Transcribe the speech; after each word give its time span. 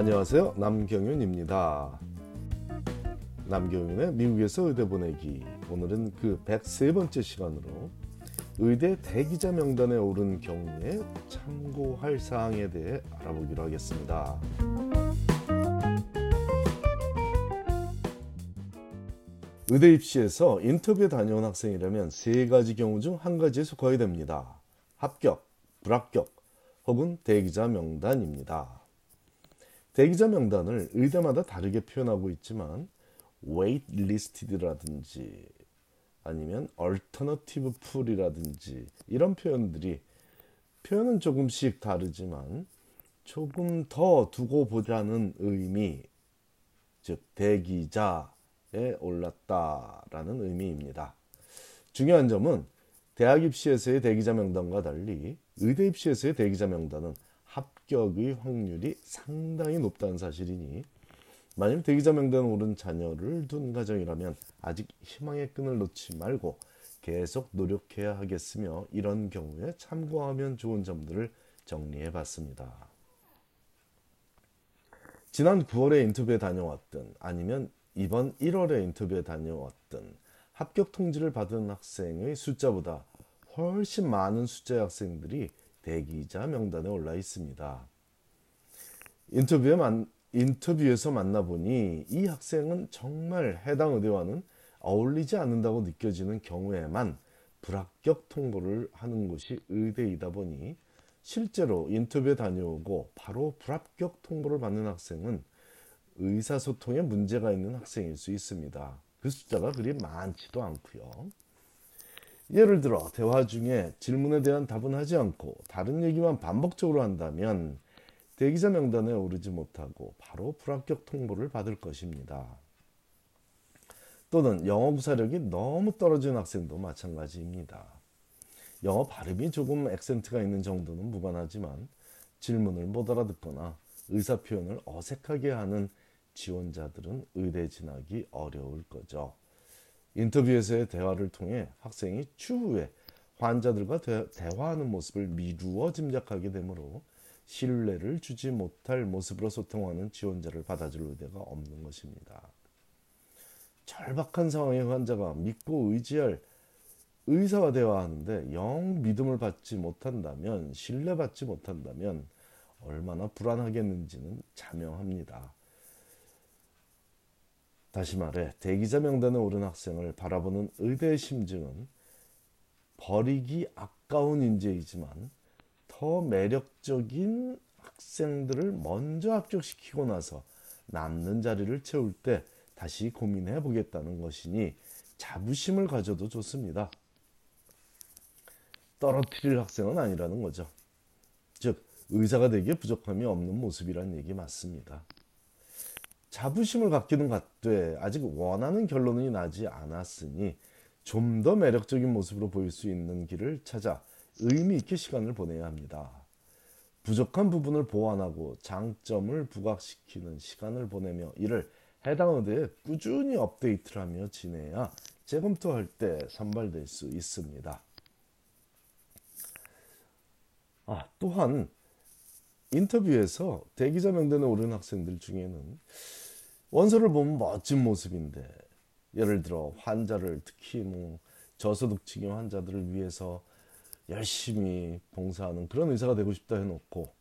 안녕하세요. 0.00 0.54
남경윤입니다. 0.56 2.00
남경윤의 3.44 4.14
미국에서 4.14 4.68
의대 4.68 4.88
보내기. 4.88 5.44
오늘은 5.68 6.12
그 6.12 6.40
103번째 6.46 7.22
시간으로 7.22 7.90
의대 8.58 8.96
대기자 9.02 9.52
명단에 9.52 9.96
오른 9.96 10.40
경우에 10.40 11.00
참고할 11.28 12.18
사항에 12.18 12.70
대해 12.70 13.02
알아보기로 13.10 13.64
하겠습니다. 13.64 14.40
의대 19.70 19.92
입시에서 19.92 20.62
인터뷰에 20.62 21.10
다녀온 21.10 21.44
학생이라면 21.44 22.08
세 22.08 22.46
가지 22.46 22.74
경우 22.74 23.00
중 23.00 23.16
한 23.16 23.36
가지에 23.36 23.64
속하게 23.64 23.98
됩니다. 23.98 24.62
합격, 24.96 25.46
불합격, 25.82 26.34
혹은 26.86 27.18
대기자 27.22 27.68
명단입니다. 27.68 28.79
대기자 29.92 30.28
명단을 30.28 30.90
의대마다 30.92 31.42
다르게 31.42 31.80
표현하고 31.80 32.30
있지만 32.30 32.88
wait 33.46 33.84
listed라든지 33.92 35.48
아니면 36.22 36.68
alternative 36.78 37.72
pool이라든지 37.80 38.86
이런 39.08 39.34
표현들이 39.34 40.00
표현은 40.82 41.20
조금씩 41.20 41.80
다르지만 41.80 42.66
조금 43.24 43.84
더 43.88 44.30
두고 44.30 44.66
보자는 44.68 45.34
의미 45.38 46.02
즉 47.02 47.22
대기자 47.34 48.32
에 48.72 48.96
올랐다라는 49.00 50.42
의미입니다. 50.42 51.14
중요한 51.92 52.28
점은 52.28 52.64
대학 53.16 53.42
입시에서의 53.42 54.00
대기자 54.00 54.32
명단과 54.32 54.82
달리 54.82 55.36
의대 55.56 55.86
입시에서의 55.88 56.36
대기자 56.36 56.68
명단은 56.68 57.14
합격의 57.50 58.34
확률이 58.34 58.96
상당히 59.02 59.78
높다는 59.78 60.18
사실이니 60.18 60.84
만일 61.56 61.82
대기자 61.82 62.12
명단에 62.12 62.46
오른 62.46 62.76
자녀를 62.76 63.48
둔 63.48 63.72
가정이라면 63.72 64.36
아직 64.62 64.88
희망의 65.02 65.52
끈을 65.52 65.78
놓지 65.78 66.16
말고 66.16 66.58
계속 67.02 67.48
노력해야 67.52 68.18
하겠으며 68.18 68.86
이런 68.92 69.30
경우에 69.30 69.74
참고하면 69.78 70.58
좋은 70.58 70.84
점들을 70.84 71.32
정리해 71.64 72.12
봤습니다. 72.12 72.88
지난 75.32 75.64
9월에 75.64 76.02
인터뷰에 76.04 76.38
다녀왔던 76.38 77.14
아니면 77.18 77.70
이번 77.94 78.36
1월에 78.36 78.82
인터뷰에 78.84 79.22
다녀왔던 79.22 80.16
합격 80.52 80.92
통지를 80.92 81.32
받은 81.32 81.70
학생의 81.70 82.36
숫자보다 82.36 83.04
훨씬 83.56 84.08
많은 84.08 84.46
숫자의 84.46 84.80
학생들이 84.80 85.50
대기자 85.82 86.46
명단에 86.46 86.88
올라 86.88 87.14
있습니다. 87.14 87.88
인터뷰에 89.32 89.76
만, 89.76 90.06
인터뷰에서 90.32 91.10
만나보니 91.10 92.06
이 92.08 92.26
학생은 92.26 92.88
정말 92.90 93.62
해당 93.66 93.94
의대와는 93.94 94.42
어울리지 94.80 95.36
않는다고 95.36 95.82
느껴지는 95.82 96.40
경우에만 96.42 97.18
불합격 97.62 98.28
통보를 98.28 98.88
하는 98.92 99.28
곳이 99.28 99.60
의대이다 99.68 100.30
보니 100.30 100.76
실제로 101.22 101.88
인터뷰에 101.90 102.34
다녀오고 102.34 103.12
바로 103.14 103.56
불합격 103.58 104.22
통보를 104.22 104.58
받는 104.60 104.86
학생은 104.86 105.44
의사소통에 106.16 107.02
문제가 107.02 107.52
있는 107.52 107.74
학생일 107.74 108.16
수 108.16 108.30
있습니다. 108.30 109.02
그 109.20 109.30
숫자가 109.30 109.72
그리 109.72 109.92
많지도 109.92 110.62
않고요. 110.62 111.30
예를 112.52 112.80
들어 112.80 113.10
대화 113.12 113.46
중에 113.46 113.92
질문에 114.00 114.42
대한 114.42 114.66
답은 114.66 114.94
하지 114.94 115.16
않고 115.16 115.56
다른 115.68 116.02
얘기만 116.02 116.40
반복적으로 116.40 117.02
한다면 117.02 117.78
대기자 118.36 118.70
명단에 118.70 119.12
오르지 119.12 119.50
못하고 119.50 120.14
바로 120.18 120.52
불합격 120.58 121.04
통보를 121.04 121.48
받을 121.48 121.76
것입니다. 121.76 122.46
또는 124.30 124.66
영어 124.66 124.90
구사력이 124.92 125.40
너무 125.50 125.92
떨어진 125.98 126.36
학생도 126.36 126.78
마찬가지입니다. 126.78 127.84
영어 128.82 129.06
발음이 129.06 129.50
조금 129.50 129.90
액센트가 129.90 130.40
있는 130.40 130.62
정도는 130.62 131.10
무관하지만 131.10 131.88
질문을 132.40 132.86
못 132.86 133.10
알아듣거나 133.10 133.76
의사 134.08 134.40
표현을 134.40 134.80
어색하게 134.84 135.50
하는 135.50 135.88
지원자들은 136.34 137.26
의대 137.34 137.68
진학이 137.68 138.26
어려울 138.30 138.82
거죠. 138.84 139.34
인터뷰에서의 140.14 140.88
대화를 140.88 141.28
통해 141.28 141.68
학생이 141.78 142.26
추후에 142.36 142.90
환자들과 143.38 144.00
대, 144.00 144.26
화하는 144.56 144.90
모습을 144.90 145.26
미루어 145.28 145.92
짐작하게 145.92 146.52
되므로 146.52 147.02
신뢰를 147.46 148.20
주지 148.20 148.50
못할 148.50 149.04
모습으로 149.04 149.50
소통하는 149.50 150.12
지원자를 150.12 150.62
받아줄 150.62 151.02
의대가 151.02 151.40
없는 151.40 151.82
것입니다. 151.82 152.42
절박한 153.86 154.50
상황의 154.50 154.84
환자가 154.84 155.34
믿고 155.34 155.90
의지할 155.90 156.40
의사와 157.26 157.72
대화하는데 157.72 158.52
영 158.52 159.02
믿음을 159.02 159.38
받지 159.38 159.76
못한다면 159.76 160.72
신뢰받지 160.72 161.44
못한다면 161.44 162.26
얼마나 162.82 163.26
불안하겠는지는 163.28 164.42
자명합니다. 164.54 165.52
다시 167.90 168.16
말해 168.16 168.52
대기자 168.60 169.00
명단에 169.00 169.36
오른 169.36 169.64
학생을 169.64 170.12
바라보는 170.12 170.70
의대의 170.78 171.18
심증은 171.18 171.88
버리기 172.96 173.66
아까운 173.74 174.42
인재이지만 174.42 175.30
더 175.88 176.22
매력적인 176.22 177.58
학생들을 177.78 178.72
먼저 178.72 179.32
합격시키고 179.32 180.06
나서 180.06 180.44
남는 180.86 181.42
자리를 181.42 181.82
채울 181.82 182.12
때 182.12 182.44
다시 182.74 183.10
고민해 183.10 183.62
보겠다는 183.62 184.20
것이니 184.20 184.74
자부심을 185.18 185.86
가져도 185.86 186.28
좋습니다. 186.28 186.90
떨어뜨릴 188.98 189.58
학생은 189.58 189.98
아니라는 189.98 190.42
거죠. 190.42 190.68
즉 191.54 191.84
의사가 192.10 192.48
되기에 192.50 192.74
부족함이 192.74 193.24
없는 193.24 193.58
모습이란 193.60 194.16
얘기 194.16 194.34
맞습니다. 194.34 195.04
자부심을 196.30 196.90
갖기는 196.90 197.28
갖되 197.28 197.96
아직 198.00 198.22
원하는 198.24 198.86
결론이 198.86 199.30
나지 199.30 199.66
않았으니 199.66 200.56
좀 201.04 201.42
더 201.42 201.56
매력적인 201.56 202.12
모습으로 202.12 202.50
보일 202.50 202.70
수 202.70 202.88
있는 202.88 203.26
길을 203.26 203.62
찾아 203.64 204.02
의미 204.40 204.76
있게 204.76 204.96
시간을 204.96 205.34
보내야 205.34 205.64
합니다. 205.64 206.10
부족한 207.02 207.50
부분을 207.50 207.86
보완하고 207.86 208.56
장점을 208.60 209.46
부각시키는 209.46 210.38
시간을 210.38 210.88
보내며 210.88 211.32
이를 211.36 211.70
해당 212.06 212.36
의대에 212.36 212.68
꾸준히 212.84 213.36
업데이트를 213.36 214.02
하며 214.02 214.28
지내야 214.28 214.90
재검토할 215.26 215.86
때 215.86 216.18
선발될 216.28 216.86
수 216.86 217.06
있습니다. 217.06 217.82
아, 220.86 221.08
또한 221.18 221.68
인터뷰에서 222.72 223.62
대기자 223.74 224.12
명단에 224.12 224.44
오른 224.44 224.72
학생들 224.72 225.18
중에는 225.18 225.78
원서를 226.70 227.08
보면 227.10 227.38
멋진 227.38 227.82
모습인데 227.82 228.46
예를 229.16 229.42
들어 229.42 229.72
환자를 229.78 230.40
특히 230.44 230.80
뭐 230.80 231.18
저소득층의 231.58 232.30
환자들을 232.30 232.94
위해서 232.94 233.42
열심히 234.08 235.00
봉사하는 235.12 235.68
그런 235.68 235.90
의사가 235.90 236.14
되고 236.14 236.32
싶다 236.32 236.56
해놓고 236.56 237.12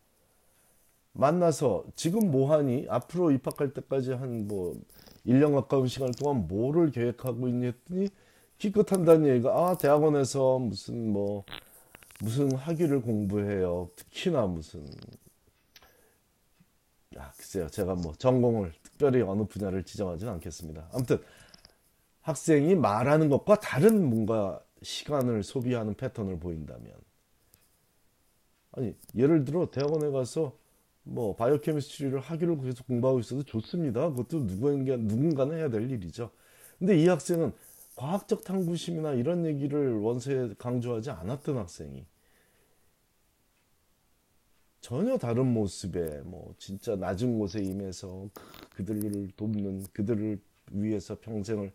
만나서 1.13 1.85
지금 1.95 2.31
뭐하니 2.31 2.85
앞으로 2.89 3.31
입학할 3.31 3.73
때까지 3.73 4.13
한 4.13 4.47
뭐 4.47 4.79
1년 5.25 5.53
가까운 5.53 5.87
시간 5.87 6.11
동안 6.11 6.47
뭐를 6.47 6.91
계획하고 6.91 7.47
있니 7.47 7.67
했더니 7.67 8.09
기껏 8.57 8.91
한다는 8.91 9.27
얘기가 9.27 9.51
아 9.69 9.77
대학원에서 9.77 10.59
무슨 10.59 11.11
뭐 11.11 11.43
무슨 12.21 12.51
학위를 12.53 13.01
공부해요. 13.01 13.89
특히나 13.95 14.45
무슨 14.47 14.85
야 14.85 15.18
글쎄요 17.39 17.69
제가 17.69 17.95
뭐 17.95 18.13
전공을 18.17 18.73
특별히 18.83 19.21
어느 19.21 19.45
분야를 19.45 19.83
지정하지는 19.83 20.33
않겠습니다. 20.33 20.89
아무튼 20.91 21.19
학생이 22.21 22.75
말하는 22.75 23.29
것과 23.29 23.55
다른 23.61 24.09
뭔가 24.09 24.61
시간을 24.81 25.43
소비하는 25.43 25.95
패턴을 25.95 26.37
보인다면 26.37 26.93
아니 28.73 28.93
예를 29.15 29.45
들어 29.45 29.71
대학원에 29.71 30.11
가서 30.11 30.57
뭐 31.03 31.35
바이오케미스트리를 31.37 32.19
학위를 32.19 32.61
계속 32.61 32.85
공부하고 32.87 33.21
있어도 33.21 33.43
좋습니다. 33.43 34.09
그것도 34.09 34.45
누군가 34.45 34.97
누군가는 34.97 35.57
해야 35.57 35.69
될 35.69 35.89
일이죠. 35.89 36.31
근데 36.77 36.99
이 36.99 37.07
학생은 37.07 37.53
과학적 37.95 38.43
탐구심이나 38.43 39.13
이런 39.13 39.45
얘기를 39.45 39.97
원서에 39.97 40.53
강조하지 40.57 41.11
않았던 41.11 41.57
학생이 41.57 42.05
전혀 44.81 45.17
다른 45.17 45.47
모습에 45.53 46.21
뭐 46.21 46.53
진짜 46.57 46.95
낮은 46.95 47.37
곳에 47.37 47.61
임해서 47.61 48.29
그들을 48.75 49.31
돕는 49.35 49.85
그들을 49.93 50.39
위해서 50.71 51.17
평생을 51.19 51.71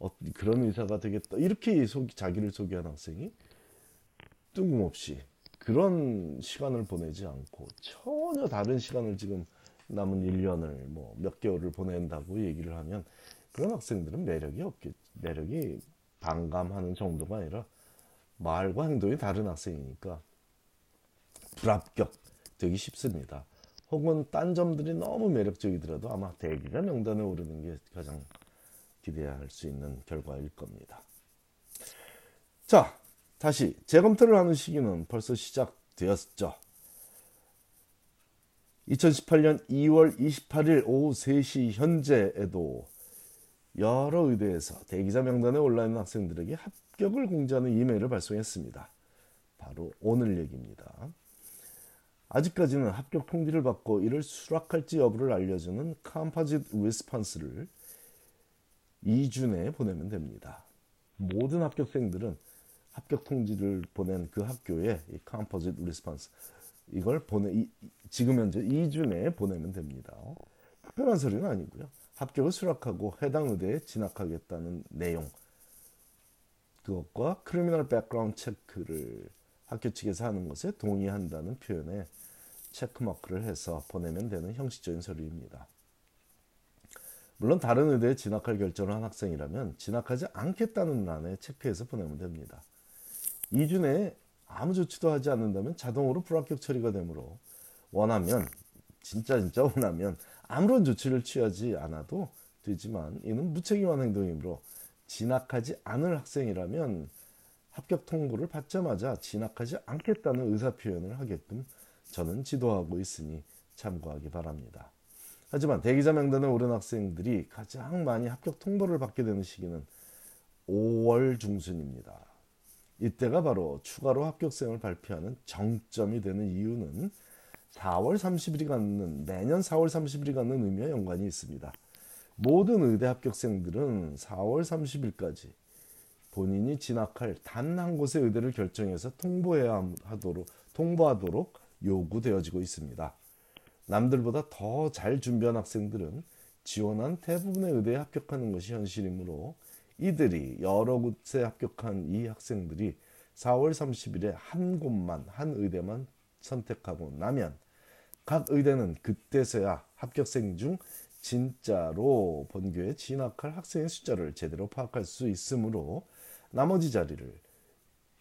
어, 0.00 0.10
그런 0.34 0.64
의사가 0.64 0.98
되겠다. 0.98 1.36
이렇게 1.36 1.86
소, 1.86 2.06
자기를 2.08 2.50
소개한 2.50 2.86
학생이 2.86 3.30
뜬금없이 4.54 5.18
그런 5.58 6.40
시간을 6.42 6.84
보내지 6.84 7.24
않고 7.26 7.68
전혀 7.80 8.48
다른 8.48 8.78
시간을 8.78 9.16
지금 9.16 9.46
남은 9.86 10.22
1년을 10.22 10.86
뭐 10.86 11.14
몇 11.18 11.38
개월을 11.40 11.70
보낸다고 11.70 12.44
얘기를 12.44 12.76
하면 12.76 13.04
그런 13.52 13.72
학생들은 13.72 14.24
매력이 14.24 14.62
없겠 14.62 14.94
매력이 15.14 15.80
반감하는 16.20 16.94
정도가 16.94 17.36
아니라 17.36 17.64
말과 18.38 18.88
행동이 18.88 19.16
다른 19.16 19.46
학생이니까 19.46 20.20
불합격 21.56 22.12
되기 22.62 22.76
쉽습니다. 22.76 23.44
혹은 23.90 24.24
딴 24.30 24.54
점들이 24.54 24.94
너무 24.94 25.28
매력적이더라도 25.28 26.10
아마 26.10 26.32
대기자 26.36 26.80
명단에 26.80 27.20
오르는 27.20 27.62
게 27.62 27.78
가장 27.92 28.24
기대할 29.02 29.50
수 29.50 29.66
있는 29.66 30.00
결과일 30.06 30.48
겁니다. 30.50 31.02
자, 32.66 32.96
다시 33.38 33.76
재검토를 33.86 34.36
하는 34.36 34.54
시기는 34.54 35.06
벌써 35.06 35.34
시작되었죠. 35.34 36.54
2018년 38.88 39.68
2월 39.68 40.16
28일 40.18 40.84
오후 40.86 41.10
3시 41.12 41.72
현재에도 41.72 42.86
여러 43.76 44.28
의대에서 44.28 44.84
대기자 44.84 45.22
명단에 45.22 45.58
올라있는 45.58 45.98
학생들에게 45.98 46.54
합격을 46.54 47.26
공지하는 47.26 47.76
이메일을 47.76 48.08
발송했습니다. 48.08 48.88
바로 49.58 49.92
오늘 50.00 50.38
얘기입니다. 50.38 51.12
아직까지는 52.34 52.90
합격 52.90 53.26
통지를 53.26 53.62
받고 53.62 54.00
이를 54.00 54.22
수락할지 54.22 54.98
여부를 54.98 55.32
알려주는 55.32 55.96
컴포짓 56.02 56.64
리스판스를 56.72 57.68
2주 59.04 59.48
내에 59.50 59.70
보내면 59.70 60.08
됩니다. 60.08 60.64
모든 61.18 61.60
합격생들은 61.62 62.38
합격 62.92 63.24
통지를 63.24 63.82
보낸 63.92 64.30
그 64.30 64.40
학교에 64.40 65.02
이 65.10 65.18
composite 65.24 65.74
response 65.78 66.30
이걸 66.92 67.24
보내 67.26 67.52
이, 67.52 67.68
지금 68.08 68.38
현재 68.38 68.62
2주 68.62 69.06
내에 69.06 69.30
보내면 69.30 69.72
됩니다. 69.72 70.16
특별한 70.82 71.18
서류는 71.18 71.44
아니고요. 71.44 71.90
합격을 72.16 72.50
수락하고 72.50 73.14
해당 73.22 73.50
의대에 73.50 73.80
진학하겠다는 73.80 74.84
내용 74.88 75.30
그것과 76.82 77.42
criminal 77.44 77.88
background 77.88 78.36
check를 78.36 79.28
학교 79.72 79.90
측에서 79.90 80.26
하는 80.26 80.48
것에 80.48 80.70
동의한다는 80.72 81.58
표현에 81.58 82.06
check 82.72 83.00
mark를 83.00 83.44
해서 83.44 83.84
보내면 83.88 84.28
되는 84.28 84.52
형식적인 84.52 85.00
서류입니다. 85.00 85.66
물론 87.38 87.58
다른 87.58 87.90
의대에 87.90 88.14
진학할 88.14 88.58
결정을 88.58 88.94
한 88.94 89.02
학생이라면 89.02 89.76
진학하지 89.78 90.26
않겠다는 90.34 91.04
난에 91.04 91.36
체크해서 91.36 91.86
보내면 91.86 92.18
됩니다. 92.18 92.62
2주 93.52 93.80
내에 93.80 94.14
아무 94.46 94.74
조치도 94.74 95.10
하지 95.10 95.30
않는다면 95.30 95.76
자동으로 95.76 96.20
불합격 96.22 96.60
처리가 96.60 96.92
되므로 96.92 97.38
원하면 97.90 98.46
진짜 99.02 99.40
진짜 99.40 99.62
원하면 99.64 100.18
아무런 100.42 100.84
조치를 100.84 101.24
취하지 101.24 101.76
않아도 101.76 102.28
되지만 102.62 103.18
이는 103.24 103.52
무책임한 103.54 104.02
행동이므로 104.02 104.62
진학하지 105.06 105.76
않을 105.82 106.18
학생이라면 106.18 107.08
합격 107.72 108.06
통보를 108.06 108.46
받자마자 108.48 109.16
진학하지 109.16 109.78
않겠다는 109.86 110.52
의사 110.52 110.76
표현을 110.76 111.18
하게끔 111.18 111.66
저는 112.10 112.44
지도하고 112.44 113.00
있으니 113.00 113.42
참고하기 113.74 114.30
바랍니다. 114.30 114.90
하지만 115.50 115.80
대기자 115.82 116.12
명단에 116.12 116.46
오른 116.46 116.70
학생들이 116.70 117.48
가장 117.48 118.04
많이 118.04 118.26
합격 118.26 118.58
통보를 118.58 118.98
받게 118.98 119.22
되는 119.22 119.42
시기는 119.42 119.84
5월 120.68 121.38
중순입니다. 121.38 122.14
이때가 123.00 123.42
바로 123.42 123.80
추가로 123.82 124.24
합격생을 124.24 124.78
발표하는 124.78 125.36
정점이 125.44 126.20
되는 126.20 126.50
이유는 126.50 127.10
4월 127.72 128.16
30일이 128.16 128.68
갖는 128.68 129.24
매년 129.24 129.60
4월 129.60 129.86
30일이 129.88 130.34
갖는 130.34 130.64
의미와 130.64 130.90
연관이 130.90 131.26
있습니다. 131.26 131.72
모든 132.36 132.82
의대 132.82 133.06
합격생들은 133.06 134.16
4월 134.16 134.62
30일까지 134.62 135.52
본인이 136.32 136.78
진학할 136.78 137.36
단 137.44 137.78
한 137.78 137.96
곳의 137.96 138.22
의대를 138.24 138.52
결정해서 138.52 139.12
통보해야 139.16 139.88
하도록 140.04 140.46
통보하도록 140.74 141.52
요구되어지고 141.84 142.60
있습니다. 142.60 143.14
남들보다 143.86 144.48
더 144.50 144.90
잘 144.90 145.20
준비한 145.20 145.56
학생들은 145.56 146.24
지원한 146.64 147.16
대부분의 147.18 147.72
의대에 147.74 147.96
합격하는 147.96 148.52
것이 148.52 148.72
현실이므로 148.72 149.54
이들이 149.98 150.58
여러 150.60 150.98
곳에 150.98 151.42
합격한 151.42 152.06
이 152.14 152.26
학생들이 152.26 152.96
4월 153.34 153.72
30일에 153.72 154.34
한 154.36 154.78
곳만 154.80 155.24
한 155.28 155.52
의대만 155.56 156.06
선택하고 156.40 157.12
나면 157.18 157.56
각 158.24 158.46
의대는 158.48 158.96
그때서야 159.02 159.84
합격생 159.96 160.56
중 160.56 160.78
진짜로 161.20 162.46
본교에 162.50 162.94
진학할 162.96 163.56
학생의 163.56 163.88
숫자를 163.88 164.34
제대로 164.34 164.66
파악할 164.68 165.04
수 165.04 165.28
있으므로 165.28 166.06
나머지 166.52 166.90
자리를 166.92 167.34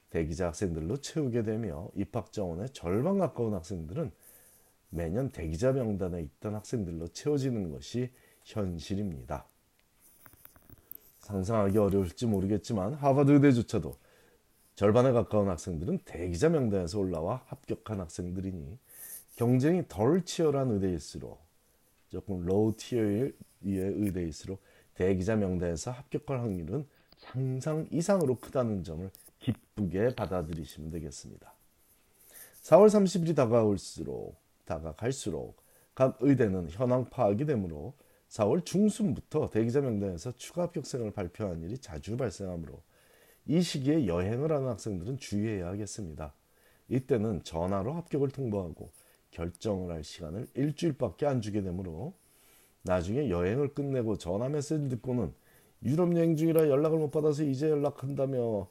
대기자 0.09 0.47
학생들로 0.47 0.97
채우게 0.97 1.43
되며 1.43 1.89
입학 1.95 2.33
정원의 2.33 2.71
절반 2.71 3.17
가까운 3.17 3.53
학생들은 3.53 4.11
매년 4.89 5.29
대기자 5.29 5.71
명단에 5.71 6.21
있던 6.21 6.55
학생들로 6.55 7.09
채워지는 7.09 7.71
것이 7.71 8.11
현실입니다. 8.43 9.45
상상하기 11.19 11.77
어려울지 11.77 12.25
모르겠지만 12.25 12.95
하버드 12.95 13.31
의대조차도 13.31 13.95
절반에 14.75 15.11
가까운 15.11 15.49
학생들은 15.49 15.99
대기자 16.05 16.49
명단에서 16.49 16.99
올라와 16.99 17.43
합격한 17.47 17.99
학생들이니 17.99 18.77
경쟁이 19.35 19.83
덜 19.87 20.23
치열한 20.25 20.71
의대일수록 20.71 21.39
조금 22.09 22.45
low 22.45 22.73
tier의 22.75 23.33
의대일수록 23.63 24.61
대기자 24.95 25.35
명단에서 25.35 25.91
합격할 25.91 26.39
확률은 26.39 26.85
상상 27.21 27.87
이상으로 27.91 28.39
크다는 28.39 28.83
점을 28.83 29.09
기쁘게 29.39 30.15
받아들이시면 30.15 30.91
되겠습니다. 30.91 31.53
4월 32.63 32.87
30일이 32.87 33.35
다가올수록 33.35 34.35
다가갈수록 34.65 35.61
각 35.95 36.17
의대는 36.19 36.69
현황 36.69 37.09
파악이 37.09 37.45
되므로 37.45 37.93
4월 38.29 38.65
중순부터 38.65 39.49
대기자 39.49 39.81
명단에서 39.81 40.33
추가 40.37 40.63
합격생을 40.63 41.11
발표한 41.11 41.61
일이 41.63 41.77
자주 41.77 42.17
발생하므로 42.17 42.81
이 43.45 43.61
시기에 43.61 44.07
여행을 44.07 44.51
하는 44.51 44.67
학생들은 44.67 45.17
주의해야 45.17 45.67
하겠습니다. 45.67 46.33
이때는 46.89 47.43
전화로 47.43 47.93
합격을 47.93 48.29
통보하고 48.29 48.91
결정을 49.31 49.91
할 49.91 50.03
시간을 50.03 50.47
일주일밖에 50.53 51.25
안 51.25 51.41
주게 51.41 51.61
되므로 51.61 52.13
나중에 52.83 53.29
여행을 53.29 53.73
끝내고 53.73 54.17
전화 54.17 54.49
메시지를 54.49 54.89
듣고는 54.89 55.33
유럽 55.83 56.15
여행 56.15 56.35
중이라 56.35 56.69
연락을 56.69 56.97
못 56.99 57.11
받아서 57.11 57.43
이제 57.43 57.69
연락한다며 57.69 58.67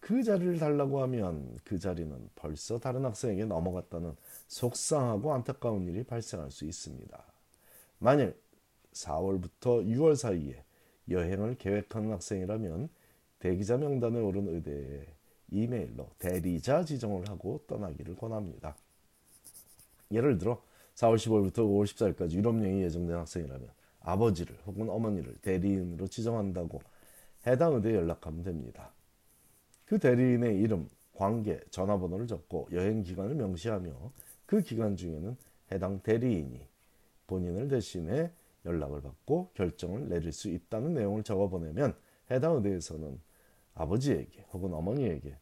그 0.00 0.22
자리를 0.22 0.58
달라고 0.58 1.02
하면 1.02 1.58
그 1.64 1.78
자리는 1.78 2.30
벌써 2.34 2.78
다른 2.78 3.04
학생에게 3.04 3.44
넘어갔다는 3.46 4.14
속상하고 4.48 5.32
안타까운 5.32 5.86
일이 5.86 6.04
발생할 6.04 6.50
수 6.50 6.64
있습니다. 6.64 7.24
만일 7.98 8.36
4월부터 8.92 9.86
6월 9.86 10.16
사이에 10.16 10.62
여행을 11.08 11.56
계획하는 11.56 12.12
학생이라면 12.12 12.88
대기자 13.38 13.76
명단에 13.76 14.20
오른 14.20 14.48
의대에 14.48 15.06
이메일로 15.50 16.10
대리자 16.18 16.84
지정을 16.84 17.28
하고 17.28 17.62
떠나기를 17.66 18.16
권합니다. 18.16 18.76
예를 20.10 20.38
들어 20.38 20.62
4월 20.96 21.16
15일부터 21.16 21.58
5월 21.58 21.84
14일까지 21.86 22.32
유럽 22.32 22.58
여행이 22.58 22.82
예정된 22.82 23.16
학생이라면 23.16 23.68
아버지를 24.04 24.56
혹은 24.66 24.88
어머니를 24.88 25.34
대리인으로 25.38 26.06
지정한다고 26.06 26.80
해당 27.46 27.74
의대에 27.74 27.94
연락하면 27.94 28.42
됩니다. 28.42 28.92
그 29.84 29.98
대리인의 29.98 30.60
이름, 30.60 30.88
관계, 31.14 31.60
전화번호를 31.70 32.26
적고 32.26 32.68
여행 32.72 33.02
기간을 33.02 33.34
명시하며 33.34 34.12
그 34.46 34.60
기간 34.60 34.96
중에는 34.96 35.36
해당 35.72 36.00
대리인이 36.00 36.66
본인을 37.26 37.68
대신해 37.68 38.30
연락을 38.64 39.02
받고 39.02 39.50
결정을 39.54 40.08
내릴 40.08 40.32
수 40.32 40.48
있다는 40.48 40.94
내용을 40.94 41.22
적어 41.22 41.48
보내면 41.48 41.94
해당 42.30 42.56
의대에서는 42.56 43.20
아버지에게 43.74 44.44
혹은 44.52 44.72
어머니에게 44.72 45.36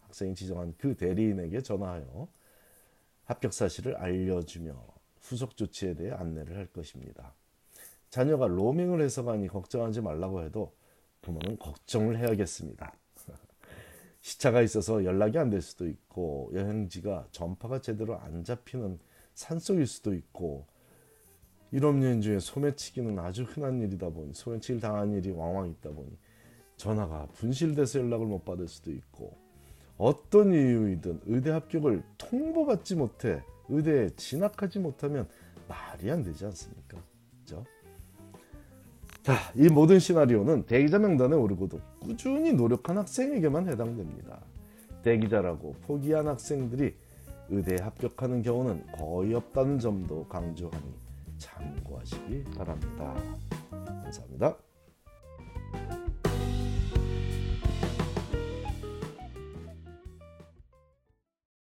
학생이 0.00 0.34
지정한 0.34 0.74
그 0.78 0.96
대리인에게 0.96 1.60
전화하여 1.60 2.28
합격 3.24 3.52
사실을 3.52 3.96
알려주며 3.96 4.86
후속 5.20 5.56
조치에 5.56 5.94
대해 5.94 6.12
안내를 6.12 6.56
할 6.56 6.66
것입니다. 6.66 7.34
자녀가 8.16 8.46
로밍을 8.46 9.02
해서 9.02 9.24
가니 9.24 9.46
걱정하지 9.46 10.00
말라고 10.00 10.42
해도 10.42 10.72
부모는 11.20 11.58
걱정을 11.58 12.16
해야겠습니다. 12.18 12.94
시차가 14.22 14.62
있어서 14.62 15.04
연락이 15.04 15.36
안 15.36 15.50
될 15.50 15.60
수도 15.60 15.86
있고 15.86 16.50
여행지가 16.54 17.28
전파가 17.30 17.82
제대로 17.82 18.18
안 18.18 18.42
잡히는 18.42 18.98
산속일 19.34 19.86
수도 19.86 20.14
있고 20.14 20.66
유럽 21.74 22.02
여행 22.02 22.22
중에 22.22 22.38
소매치기는 22.38 23.18
아주 23.18 23.42
흔한 23.42 23.82
일이다 23.82 24.08
보니 24.08 24.32
소매치기를 24.32 24.80
당한 24.80 25.12
일이 25.12 25.30
왕왕 25.30 25.68
있다 25.68 25.90
보니 25.90 26.16
전화가 26.78 27.26
분실돼서 27.34 27.98
연락을 27.98 28.24
못 28.24 28.46
받을 28.46 28.66
수도 28.66 28.92
있고 28.92 29.36
어떤 29.98 30.54
이유이든 30.54 31.20
의대 31.26 31.50
합격을 31.50 32.02
통보받지 32.16 32.96
못해 32.96 33.42
의대에 33.68 34.08
진학하지 34.16 34.78
못하면 34.78 35.28
말이 35.68 36.10
안 36.10 36.22
되지 36.22 36.46
않습니까? 36.46 36.96
그죠? 37.40 37.62
자, 39.26 39.34
이 39.56 39.68
모든 39.68 39.98
시나리오는 39.98 40.66
대기자 40.66 41.00
명단에 41.00 41.34
오르고도 41.34 41.80
꾸준히 41.98 42.52
노력한 42.52 42.96
학생에게만 42.96 43.68
해당됩니다. 43.68 44.38
대기자라고 45.02 45.74
포기한 45.84 46.28
학생들이 46.28 46.94
의대에 47.48 47.78
합격하는 47.82 48.42
경우는 48.42 48.84
거의 48.96 49.34
없다는 49.34 49.80
점도 49.80 50.28
강조하니 50.28 50.94
참고하시기 51.38 52.44
바랍니다. 52.56 53.16
감사합니다. 53.84 54.56